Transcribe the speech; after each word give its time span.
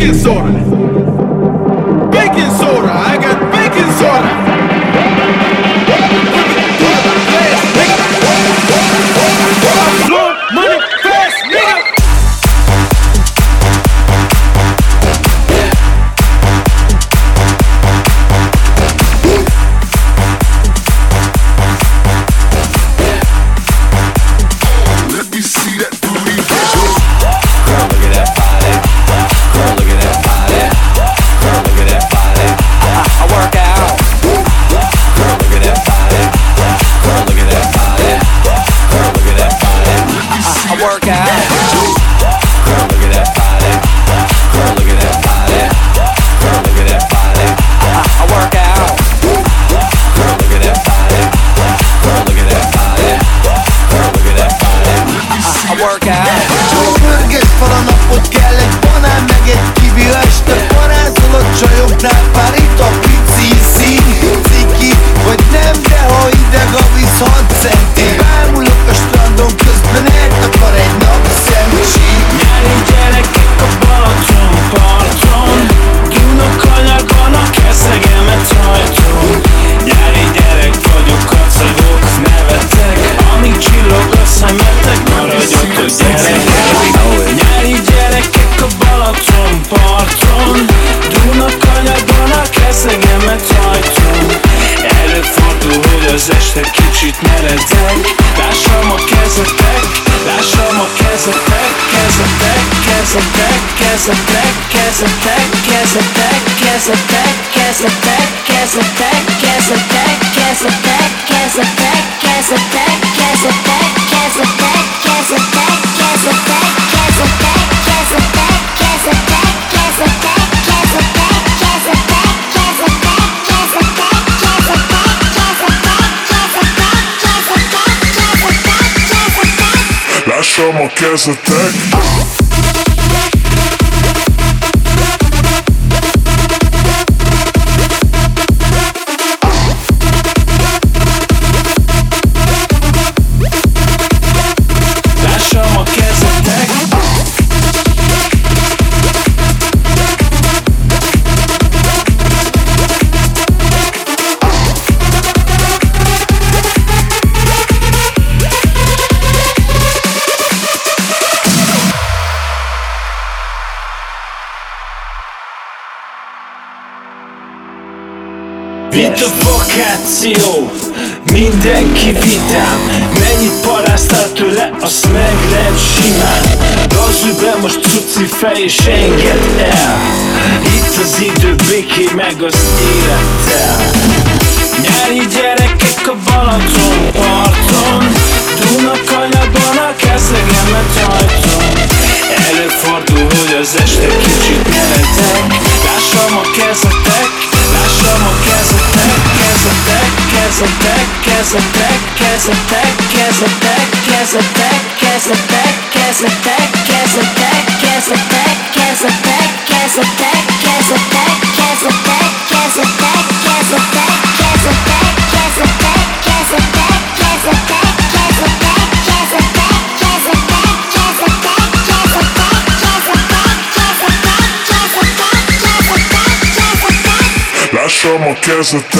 get 0.00 0.14
sorted. 0.14 0.79
Lasciamo 130.26 130.84
a 130.84 130.88
casa 130.90 131.32
te 131.34 132.19
asustaron. 228.60 228.99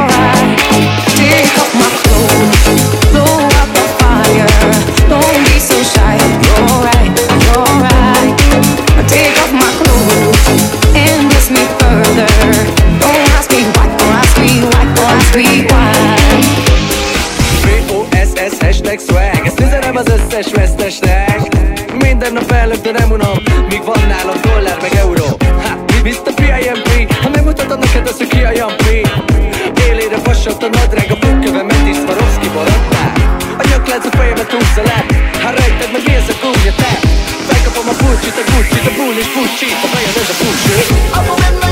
de 22.91 22.99
nem 22.99 23.11
unom 23.11 23.37
Míg 23.69 23.83
van 23.83 24.03
nálam 24.07 24.37
dollár 24.41 24.77
meg 24.81 24.93
euró. 24.93 25.27
Hát, 25.63 25.79
Mr. 26.03 26.31
PIMP 26.39 27.13
Ha 27.23 27.29
nem 27.29 27.43
mutatod 27.43 27.79
neked 27.79 28.07
az, 28.07 28.17
hogy 28.17 28.27
ki 28.27 28.41
a 28.43 28.51
jampi 28.51 28.97
Élére 29.87 30.17
fasadt 30.23 30.63
a 30.63 30.67
nadrág 30.67 31.11
A 31.11 31.17
fogkövemet 31.25 31.87
is 31.91 31.95
Swarovski 31.95 32.49
baradtál 32.55 33.11
A 33.61 33.63
nyaklánc 33.69 34.05
a 34.05 34.11
fejemet 34.17 34.51
húzza 34.51 34.83
le 34.89 34.99
Ha 35.43 35.49
rejted 35.49 35.91
meg 35.93 36.01
mi 36.05 36.13
ez 36.13 36.29
a 36.33 36.35
gumja 36.41 36.73
te. 36.79 36.91
Felkapom 37.47 37.87
a 37.93 37.95
pulcsit, 38.01 38.37
a 38.41 38.43
gucci 38.51 38.79
a 38.89 38.91
bún 38.97 39.15
és 39.21 39.29
pucsit 39.35 39.77
A 39.85 39.87
fejed 39.93 40.17
ez 40.21 40.29
a 40.33 40.35
pucsi 40.41 40.73
A 41.19 41.21
momentum 41.27 41.70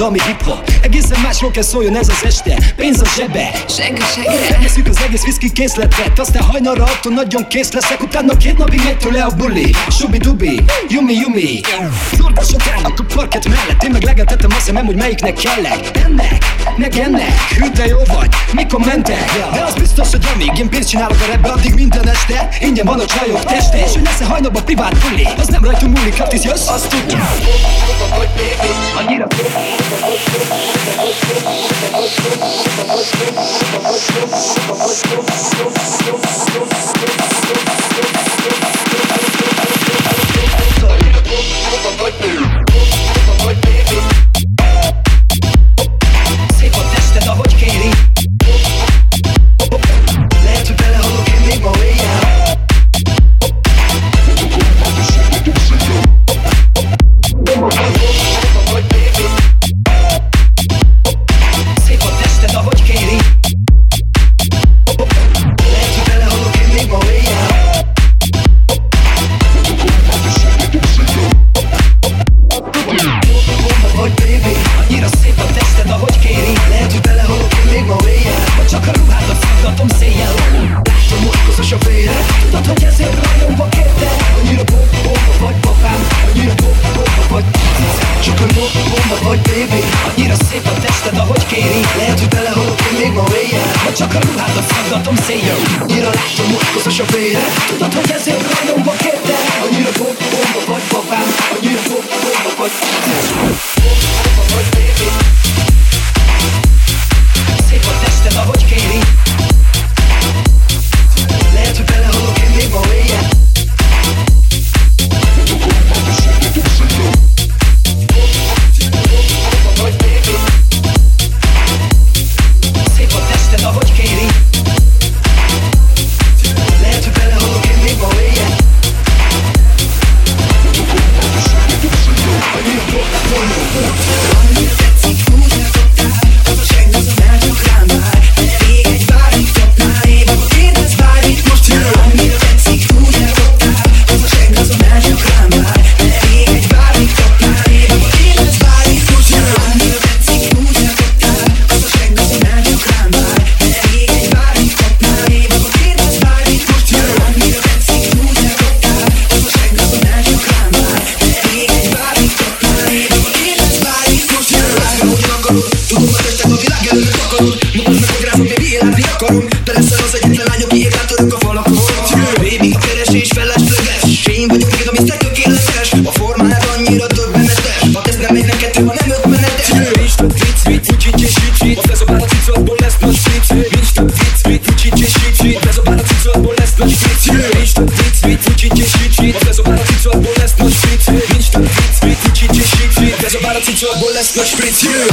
ami 0.00 0.22
hip-hop. 0.22 0.70
Egészen 0.82 1.20
másról 1.20 1.50
kell 1.50 1.62
szóljon 1.62 1.96
ez 1.96 2.08
az 2.08 2.24
este. 2.24 2.72
Pénz 2.76 3.00
a 3.00 3.06
zsebe, 3.16 3.49
viszki 5.30 5.52
készletet 5.52 6.18
Aztán 6.18 6.42
hajnalra 6.42 6.84
attól 6.84 7.12
nagyon 7.12 7.46
kész 7.48 7.72
leszek 7.72 8.02
Utána 8.02 8.36
két 8.36 8.58
napig 8.58 8.80
egytől 8.88 9.12
le 9.12 9.22
a 9.22 9.30
buli. 9.36 9.74
Subi-dubi, 9.88 10.60
yumi-yumi 10.88 11.60
Zurdasok 12.12 12.60
állnak 12.74 12.98
a 12.98 13.14
parket 13.14 13.48
mellett 13.48 13.82
Én 13.82 13.90
meg 13.90 14.02
legeltettem 14.02 14.50
azt 14.50 14.66
hiszem, 14.66 14.86
hogy 14.86 14.96
melyiknek 14.96 15.34
kellek. 15.34 15.90
Ennek, 16.04 16.44
meg 16.76 16.96
ennek 16.96 17.40
Hű 17.58 17.70
de 17.70 17.86
jó 17.86 17.98
vagy, 18.14 18.28
mikor 18.52 18.80
mentek? 18.80 19.32
De 19.52 19.62
az 19.62 19.74
biztos, 19.74 20.10
hogy 20.10 20.26
amíg 20.34 20.58
én 20.58 20.68
pénzt 20.68 20.88
csinálok 20.88 21.18
a 21.22 21.26
repbe 21.30 21.48
Addig 21.48 21.74
minden 21.74 22.08
este 22.08 22.48
ingyen 22.60 22.86
van 22.86 23.00
a 23.00 23.04
csajok 23.04 23.44
teste. 23.44 23.78
És 23.84 23.92
hogy 23.92 24.02
lesz-e 24.02 24.24
hajnalban 24.24 24.64
privát 24.64 24.96
buli? 24.98 25.28
Az 25.38 25.46
nem 25.46 25.64
rajtunk 25.64 25.98
múlik, 25.98 26.14
hát 26.14 26.32
ha 26.32 26.38
Curtis 26.38 26.50
jössz, 26.50 26.68
azt 26.68 26.88
tudjuk 26.88 27.20
Annyira 28.96 29.26
Annyira 29.26 29.26
Like 43.42 43.64
me. 43.64 43.69
Let's 194.36 194.54
go, 194.54 195.09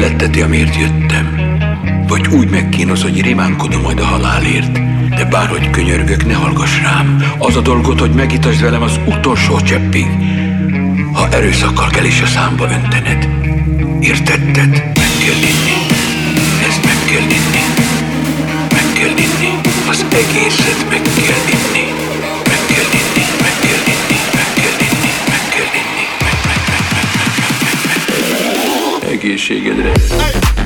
vagy 0.00 0.08
feletteti, 0.08 0.40
amiért 0.40 0.76
jöttem. 0.76 1.38
Vagy 2.08 2.26
úgy 2.26 2.50
megkínoz, 2.50 3.02
hogy 3.02 3.22
rimánkodom 3.22 3.80
majd 3.80 4.00
a 4.00 4.04
halálért, 4.04 4.72
de 5.16 5.24
bárhogy 5.24 5.70
könyörgök, 5.70 6.26
ne 6.26 6.34
hallgass 6.34 6.80
rám. 6.82 7.24
Az 7.38 7.56
a 7.56 7.60
dolgot, 7.60 8.00
hogy 8.00 8.10
megitasd 8.10 8.60
velem 8.60 8.82
az 8.82 9.00
utolsó 9.06 9.60
cseppig, 9.60 10.06
ha 11.12 11.28
erőszakkal 11.28 11.88
kell 11.88 12.04
is 12.04 12.20
a 12.20 12.26
számba 12.26 12.68
öntened. 12.70 13.28
Értetted? 14.00 14.70
Meg 14.70 15.10
kell 15.24 15.42
inni. 15.52 15.78
Ezt 16.68 16.84
meg 16.84 16.98
kell 17.06 17.28
inni. 17.38 17.64
Meg 18.72 18.92
kell 18.92 19.16
inni. 19.16 19.52
Az 19.88 20.04
egészet 20.12 20.86
meg 20.90 21.02
kell 21.02 21.44
inni. 21.54 21.86
Meg 22.46 22.60
kell 22.66 23.00
inni. 23.00 23.19
Meg, 29.22 29.32
meg, 29.32 29.52
meg. 29.52 29.92
Egészségedre. 29.92 30.59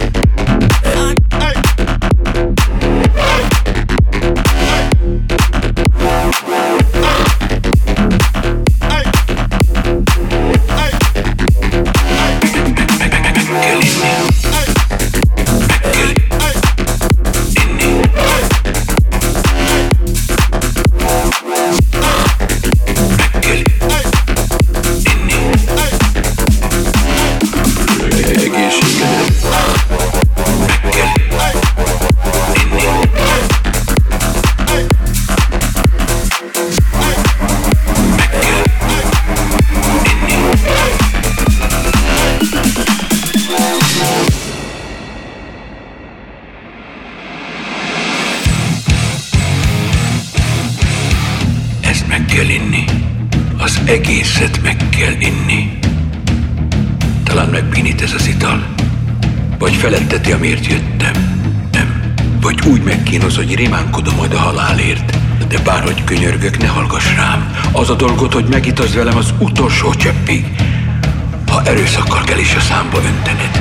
Megitasd 68.77 69.05
velem 69.05 69.17
az 69.17 69.35
utolsó 69.39 69.95
cseppig. 69.95 70.47
Ha 71.47 71.63
erőszakkal 71.63 72.23
kell 72.25 72.39
is 72.39 72.55
a 72.55 72.61
számba 72.61 72.97
öntened. 72.97 73.54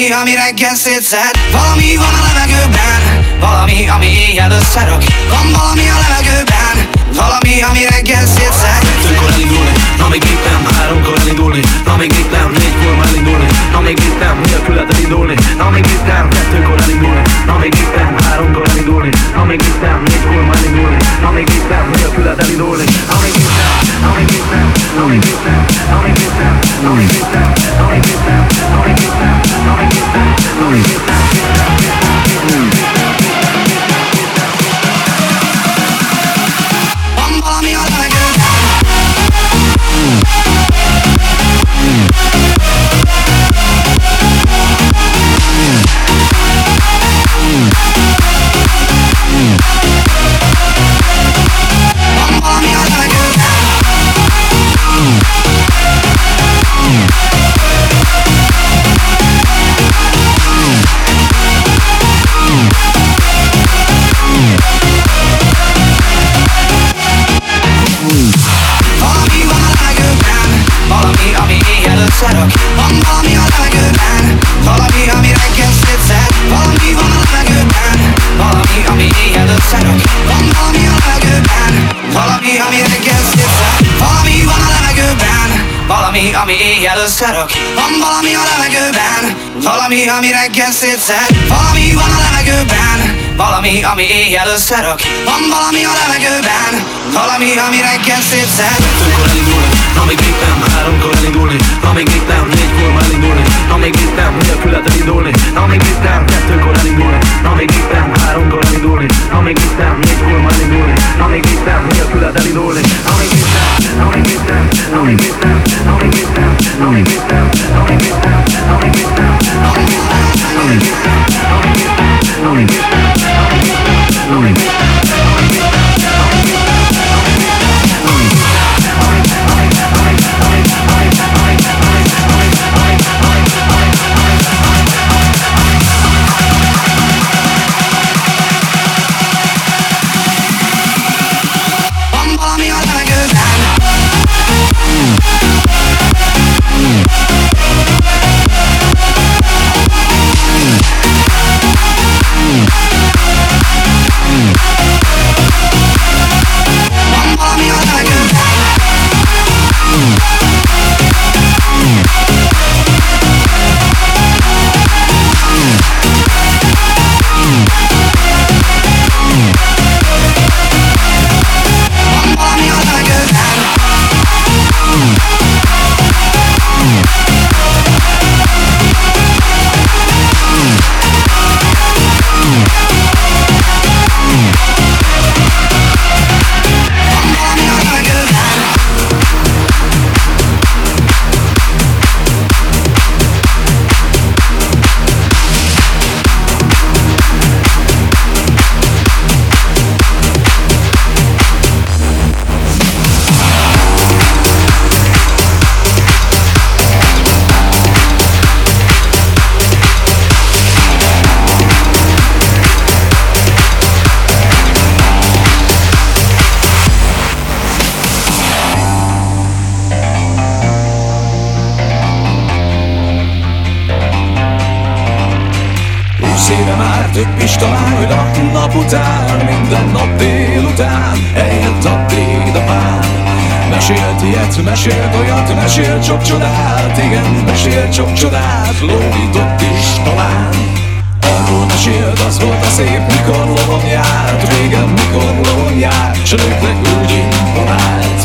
Valami, 0.00 0.20
ami 0.20 0.34
reggel 0.34 0.74
szétszed 0.74 1.34
Valami 1.52 1.96
van 1.96 2.14
a 2.20 2.22
levegőben, 2.28 3.02
valami, 3.40 3.88
ami 3.88 4.06
éjjel 4.06 4.50
összerak 4.50 5.02
Van 5.32 5.46
valami 5.56 5.86
a 5.94 5.98
levegőben, 6.04 6.76
valami, 7.20 7.54
ami 7.68 7.80
reggel 7.92 8.26
szétszed 8.26 8.80
Kettőkor 8.86 9.30
elindulni, 9.34 9.72
na 9.98 10.08
még 10.08 10.22
itt 10.32 10.44
nem 10.50 10.62
Háromkor 10.76 11.16
elindulni, 11.22 11.62
na 11.84 11.96
még 11.96 12.12
itt 12.20 12.30
nem 12.36 12.48
Négykor 12.58 12.94
már 12.98 13.06
elindulni, 13.06 13.48
na 13.72 13.80
még 13.80 13.98
itt 14.08 14.18
nem 14.22 14.36
Nélküled 14.44 14.88
elindulni, 14.94 15.36
na 15.58 15.70
még 15.70 15.86
itt 15.94 16.06
nem 16.06 16.28
Kettőkor 16.28 16.78
elindulni, 16.84 17.22
na 17.46 17.54
még 17.60 17.74
itt 17.82 17.94
nem 17.96 18.12
Háromkor 18.24 18.64
elindulni, 18.72 19.10
na 19.36 19.44
még 19.44 19.62
itt 19.70 19.80
nem 19.80 19.98
Négykor 20.08 20.42
már 20.48 20.56
elindulni, 20.56 20.98
na 21.22 21.30
még 21.30 21.48
itt 21.56 21.68
nem 21.72 21.84
Nélküled 21.94 22.38
elindulni, 22.42 22.84
na 23.10 23.16
még 23.22 23.34
nem, 23.58 23.72
na 24.04 24.10
még 24.16 24.30
itt 24.38 24.50
nem 24.54 24.68
Na 24.98 25.04
még 25.10 25.22
itt 25.32 25.44
nem, 25.46 25.62
na 25.90 25.96
még 26.04 26.16
itt 26.24 26.38
nem 26.40 26.58
Na 26.82 26.92
még 26.94 27.10
itt 27.18 27.32
nem, 27.34 27.52
na 27.78 27.86
még 27.90 28.04
itt 28.12 28.26
nem 28.28 28.46
Na 28.72 28.80
még 28.86 28.98
itt 29.06 29.18
nem, 29.20 29.49
na 29.64 29.74
még 29.74 29.92
itt 29.92 30.12
nem 30.12 30.30
Van 30.34 30.58
valami 30.58 30.80
a 30.80 31.56
levegőben, 31.56 32.79
összerak 87.20 87.50
Van 87.74 87.98
valami 87.98 88.34
a 88.34 88.42
levegőben 88.50 89.36
Valami, 89.62 90.08
ami 90.08 90.30
reggel 90.30 90.70
szétszed. 90.70 91.48
Valami 91.48 91.94
van 91.94 92.10
a 92.10 92.20
levegőben 92.30 92.98
Valami, 93.36 93.82
ami 93.82 94.02
éjjel 94.02 94.48
összerak 94.48 95.00
Van 95.24 95.48
valami 95.48 95.84
a 95.84 95.92
levegőben 96.00 96.89
Valami, 97.12 97.50
ami 97.66 97.78
reggel 97.88 98.20
szétszed 98.30 98.76
Kettőkor 98.84 99.28
elindulni, 99.30 99.68
amíg 100.02 100.20
nem 100.42 100.58
Háromkor 100.72 101.12
elindulni, 101.16 101.58
amíg 101.90 102.08
nem 102.28 102.44
Négykor 102.58 103.02
elindulni, 103.04 103.44
amíg 103.74 103.94
nem 104.16 104.32
Nélküled 104.42 104.86
elindulni, 104.90 105.32
amíg 105.62 105.82
nem 106.02 106.24
Kettőkor 106.30 106.76
elindulni, 106.78 107.18
amíg 107.50 107.72
nem 107.92 108.12
Háromkor 108.20 108.64
elindulni, 108.66 109.06
amíg 109.38 109.58
nem 109.78 109.98
Négykor 109.98 110.52
elindulni, 110.52 110.94
amíg 111.24 111.44
nem 111.66 111.82
Nélküled 111.92 112.36
elindulni, 112.36 112.82
amíg 113.12 113.32
nem 113.54 113.68
Amíg 114.06 114.40
nem, 114.48 114.68
amíg 115.00 115.20
nem 115.42 115.56
Amíg 115.92 116.16
nem, 116.36 116.54
amíg 116.86 116.98
nem 116.98 116.98
Amíg 116.98 117.14
nem, 117.26 117.44
amíg 117.78 118.00
nem 118.00 118.30
Amíg 118.72 119.00
nem, 119.00 119.00
amíg 119.00 119.06
nem 119.16 119.38
Amíg 119.68 119.98
nem, 121.04 121.24
amíg 121.50 121.90
nem 121.90 122.10
Amíg 122.50 122.70
nem, 122.86 124.36
amíg 124.36 124.56
itt 124.58 124.69
Igen, 237.64 237.72
mesélt 237.72 237.94
sok 237.94 238.12
csodát, 238.12 238.80
lógított 238.80 239.60
is 239.60 239.86
talán. 240.04 240.48
Arról 241.20 241.66
mesélt, 241.66 242.18
az 242.28 242.40
volt 242.40 242.64
a 242.64 242.70
szép, 242.76 243.00
mikor 243.12 243.46
lovon 243.46 243.86
járt 243.86 244.48
Régen, 244.52 244.88
mikor 244.88 245.34
lovon 245.44 245.78
járt, 245.78 246.26
s 246.26 246.30
nőknek 246.30 246.76
úgy 246.78 247.10
imponált. 247.10 248.20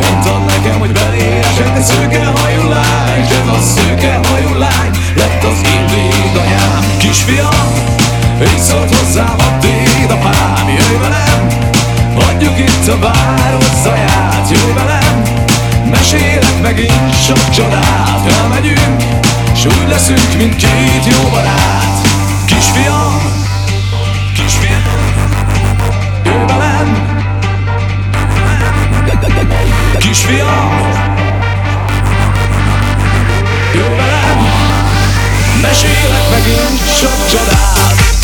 Mondtad 0.00 0.44
nekem, 0.44 0.78
hogy 0.78 0.92
belé 0.92 1.38
esett 1.38 1.76
egy 1.76 1.82
szőke 1.82 2.24
hajú 2.24 2.68
lány 2.68 3.20
ez 3.20 3.48
a 3.48 3.60
szőke 3.74 4.20
hajú 4.28 4.58
lány 4.58 4.90
lett 5.16 5.42
az 5.44 5.60
én 5.74 5.86
dédanyám 5.86 6.84
Kisfiam, 6.98 7.68
így 8.42 8.58
szólt 8.58 8.96
hozzám 8.96 9.36
a 9.38 9.58
dédapám 9.60 10.68
Jöjj 10.68 10.98
velem, 11.00 11.46
hagyjuk 12.14 12.58
itt 12.58 12.88
a 12.88 12.98
város 12.98 13.74
zaját 13.82 14.50
Jöjj 14.50 14.72
velem, 14.72 15.39
mesélek 15.90 16.60
megint 16.62 17.22
sok 17.26 17.50
csodát. 17.50 18.32
Elmegyünk, 18.42 19.02
s 19.54 19.64
úgy 19.64 19.88
leszünk, 19.88 20.36
mint 20.36 20.56
két 20.56 21.04
jó 21.04 21.28
barát. 21.30 22.08
Kisfiam, 22.44 23.20
kisfiam, 24.34 24.82
jöjj 26.24 26.44
velem. 26.46 27.18
Kisfiam, 29.98 30.90
jöjj 33.74 33.96
velem. 33.96 34.38
Mesélek 35.62 36.30
megint 36.30 36.80
sok 36.98 37.28
csodát 37.30 38.19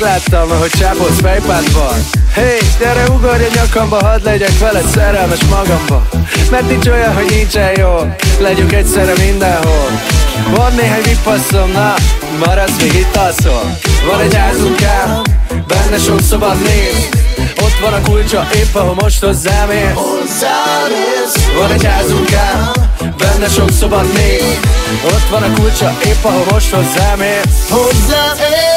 megláttam, 0.00 0.58
hogy 0.58 0.70
csápolsz 0.70 1.20
fejpádban 1.20 1.94
Hé, 2.34 2.40
hey, 2.40 2.58
gyere 2.78 3.08
ugorj 3.10 3.44
a 3.44 3.48
nyakamba, 3.54 4.06
hadd 4.06 4.24
legyek 4.24 4.58
veled 4.58 4.86
szerelmes 4.86 5.44
magamba. 5.44 6.08
Mert 6.50 6.68
nincs 6.68 6.86
olyan, 6.86 7.14
hogy 7.14 7.26
nincsen 7.30 7.78
jó, 7.78 8.12
legyünk 8.40 8.72
egyszerre 8.72 9.12
mindenhol. 9.26 9.90
Van 10.56 10.74
néhány 10.74 11.02
vipasszom, 11.02 11.70
na, 11.72 11.94
maradsz 12.44 12.82
még 12.82 12.94
itt 12.94 13.16
alszol. 13.16 13.76
Van 14.10 14.20
egy 14.20 14.34
házunk 14.34 14.82
ám, 14.82 15.22
benne 15.66 15.98
sok 15.98 16.20
szoba 16.20 16.54
néz. 16.54 17.08
Ott 17.60 17.78
van 17.80 17.92
a 17.92 18.00
kulcsa, 18.00 18.48
épp 18.54 18.74
ahol 18.74 18.94
most 18.94 19.24
hozzám 19.24 19.70
ér 19.70 19.94
Van 21.58 21.72
egy 21.72 21.84
házunk 21.84 22.32
ám, 22.32 22.72
benne 23.16 23.48
sok 23.48 23.70
szoba 23.70 24.02
néz. 24.02 24.58
Ott 25.04 25.28
van 25.30 25.42
a 25.42 25.52
kulcsa, 25.54 25.96
épp 26.04 26.24
ahol 26.24 26.44
most 26.50 26.70
hozzám 26.70 27.20
ér 27.20 27.42
Hozzám 27.68 28.36
ér 28.36 28.67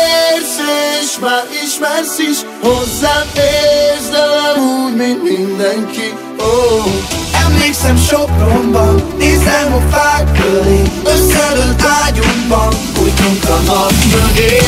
már 1.22 1.44
ismersz 1.64 2.18
is 2.20 2.38
Hozzám 2.62 3.28
érzelem 3.36 4.58
úgy, 4.84 4.96
mint 4.96 5.24
mindenki 5.24 6.14
oh. 6.38 6.86
Emlékszem 7.46 7.98
Sopronban, 7.98 9.04
nézem 9.18 9.74
a 9.74 9.80
fák 9.96 10.32
köré 10.32 10.82
Összelőtt 11.04 11.82
ágyunkban, 12.06 12.74
bújtunk 12.94 13.44
a 13.50 13.60
nap 13.66 13.94
mögé 14.12 14.60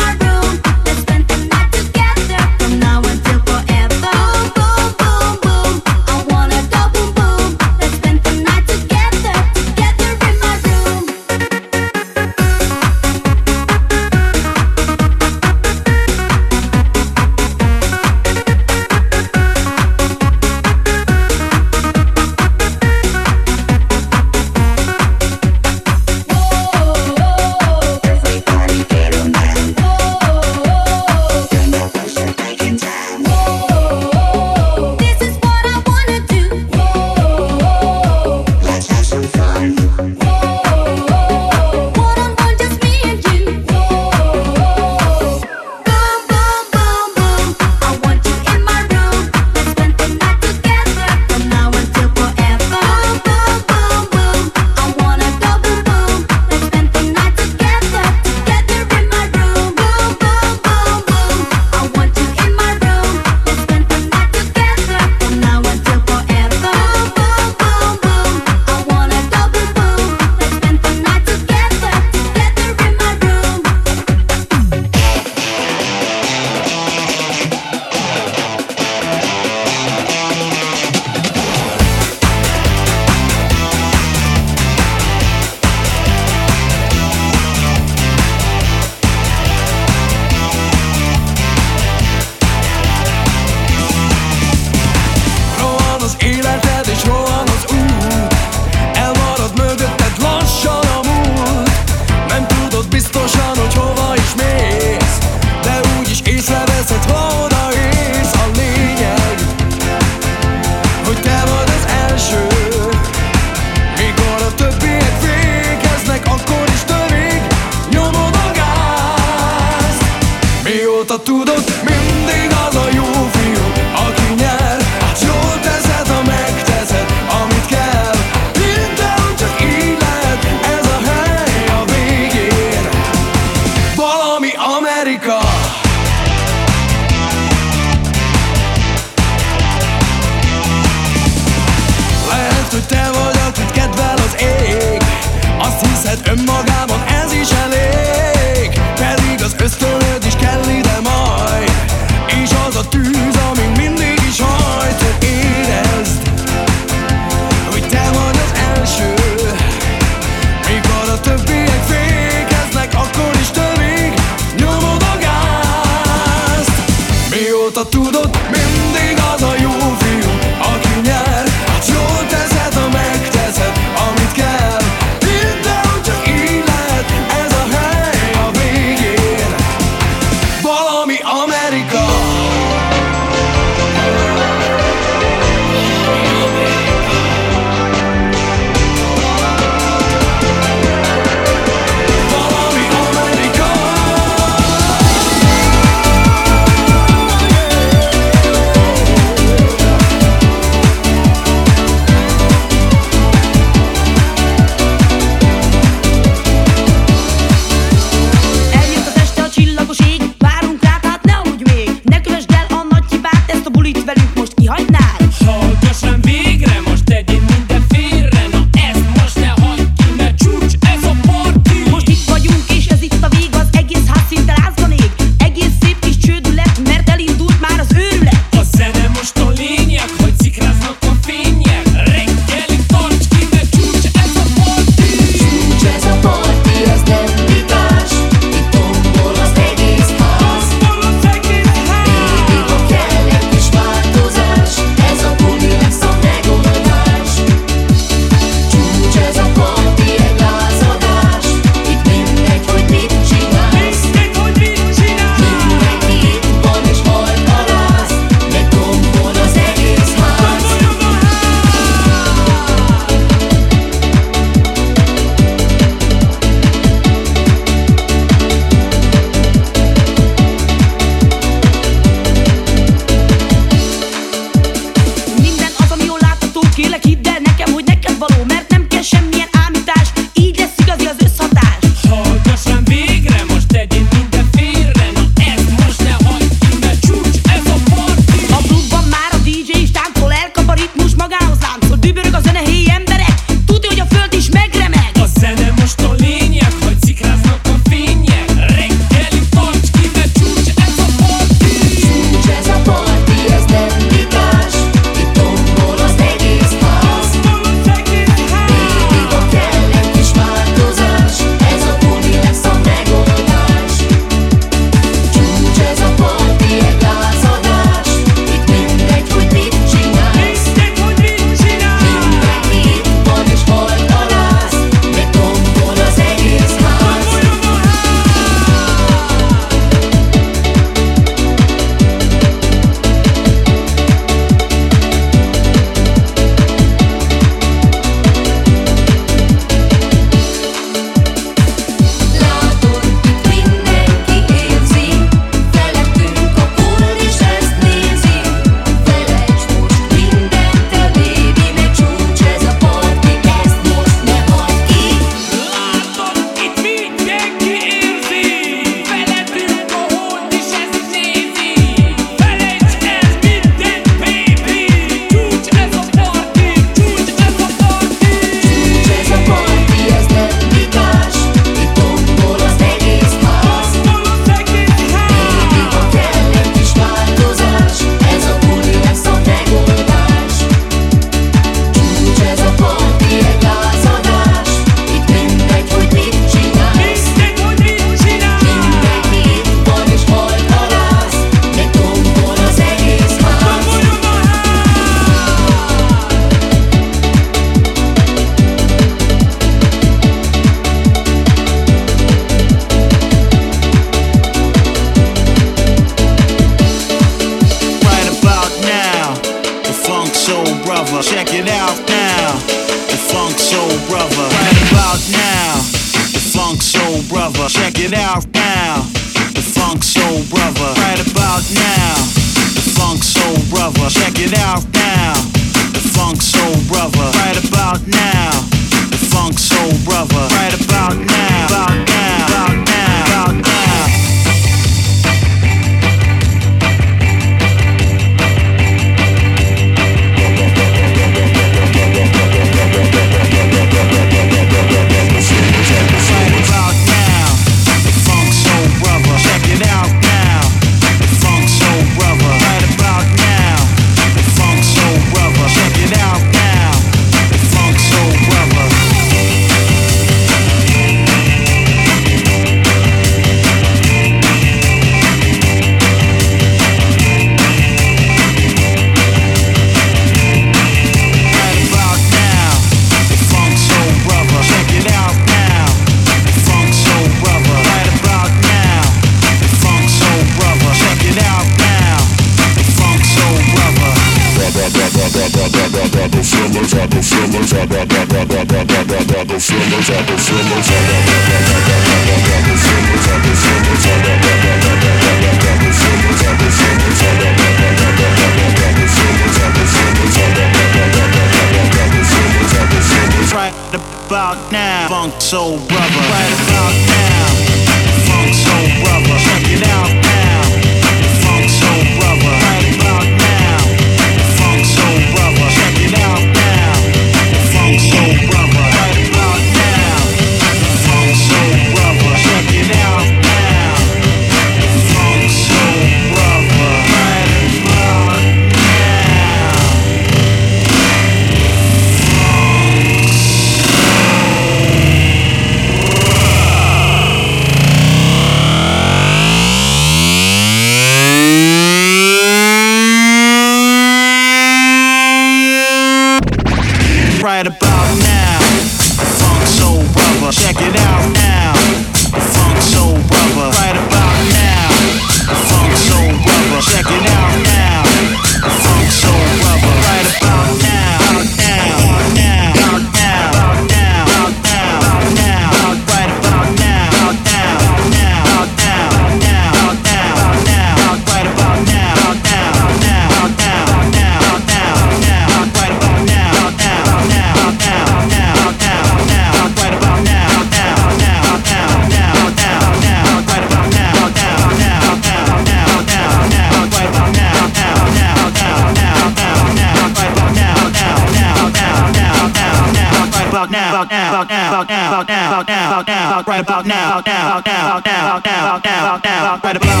about, 596.41 596.47
right 596.47 596.61
about 596.61 596.85
now, 596.85 597.21
now, 597.25 597.61
now, 597.65 597.99
now, 598.05 598.39
now, 598.45 598.77
now, 598.83 599.17
now, 599.23 599.59
right 599.63 599.75
about. 599.75 600.00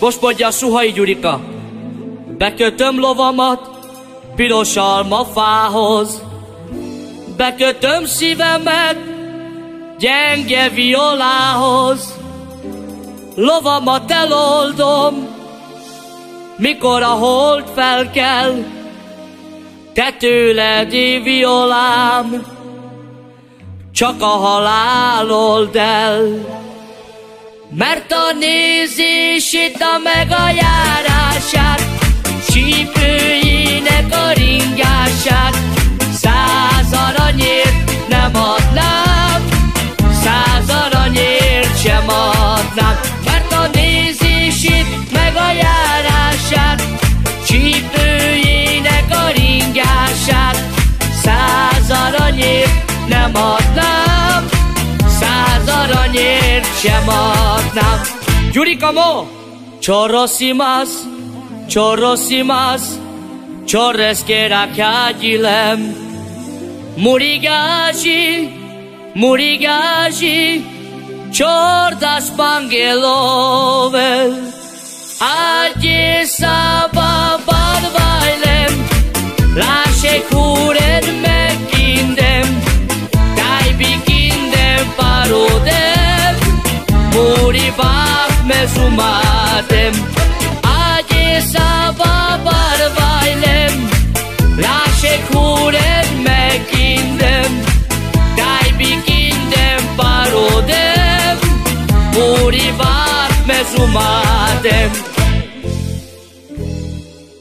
Most 0.00 0.20
mondja 0.20 0.46
a 0.46 0.50
Suhai 0.50 0.92
Gyurika. 0.92 1.40
Bekötöm 2.38 3.00
lovamat 3.00 3.70
piros 4.36 4.76
almafához, 4.76 6.22
bekötöm 7.36 8.04
szívemet 8.04 8.96
gyenge 9.98 10.68
violához, 10.68 12.18
lovamat 13.34 14.10
eloldom, 14.10 15.28
mikor 16.56 17.02
a 17.02 17.06
hold 17.06 17.64
felkel, 17.74 18.64
te 19.92 20.12
tőled 20.18 20.90
violám, 21.22 22.46
csak 23.92 24.22
a 24.22 24.26
halál 24.26 25.30
old 25.30 25.76
el. 25.76 26.58
Mert 27.74 28.12
a 28.12 28.36
nézését, 28.38 29.76
a 29.80 29.98
meg 30.02 30.30
a 30.30 30.48
járását, 30.48 31.82
sípőjének 32.50 34.06
a 34.10 34.32
ringását, 34.32 35.56
száz 36.12 36.92
aranyért 36.92 38.08
nem 38.08 38.30
adnám, 38.34 39.48
száz 40.22 40.68
aranyért 40.68 41.82
sem 41.82 42.08
adnám. 42.08 43.00
Mert 43.24 43.52
a 43.52 43.68
nézését, 43.72 45.12
meg 45.12 45.36
a 45.36 45.52
járását, 45.52 46.82
csípőjének 47.46 49.04
a 49.10 49.30
ringását, 49.36 50.56
száz 51.22 51.90
aranyért 51.90 52.92
nem 53.08 53.30
adnám, 53.34 53.99
Siema 56.78 57.20
nam 57.76 57.98
Yurikamo 58.54 59.28
Chorros 59.80 60.40
y 60.40 60.52
más 60.54 60.88
Chorros 61.68 62.30
y 62.30 62.42
más 62.42 62.98
Chorres 63.66 64.24
que 64.24 64.46
era 64.46 64.68
kajilem 64.76 65.80
Murigaji 66.96 68.50
Murigaji 69.14 70.64
Chordas 71.30 72.30
pangelovel 72.38 74.32
Addis 75.20 76.34
Ababa'n 76.42 77.84
bailem 77.94 78.74
La 79.60 79.78
shekuren 80.00 81.06
mekindim 81.24 82.48
Dai 83.38 83.68
bikindim 83.78 84.84
parodem 84.98 85.99
우리 87.20 87.70
밤의 87.76 88.68
수마댐 88.68 89.92
아디사바 90.62 92.42
바르바일렘 92.42 93.90
라셰쿠렘 94.56 96.24
맥긴댐 96.24 97.64
다이비긴댐 98.38 99.96
바로댐 99.98 101.38
우리 102.16 102.74
밤의 102.78 103.64
수마댐 103.66 105.09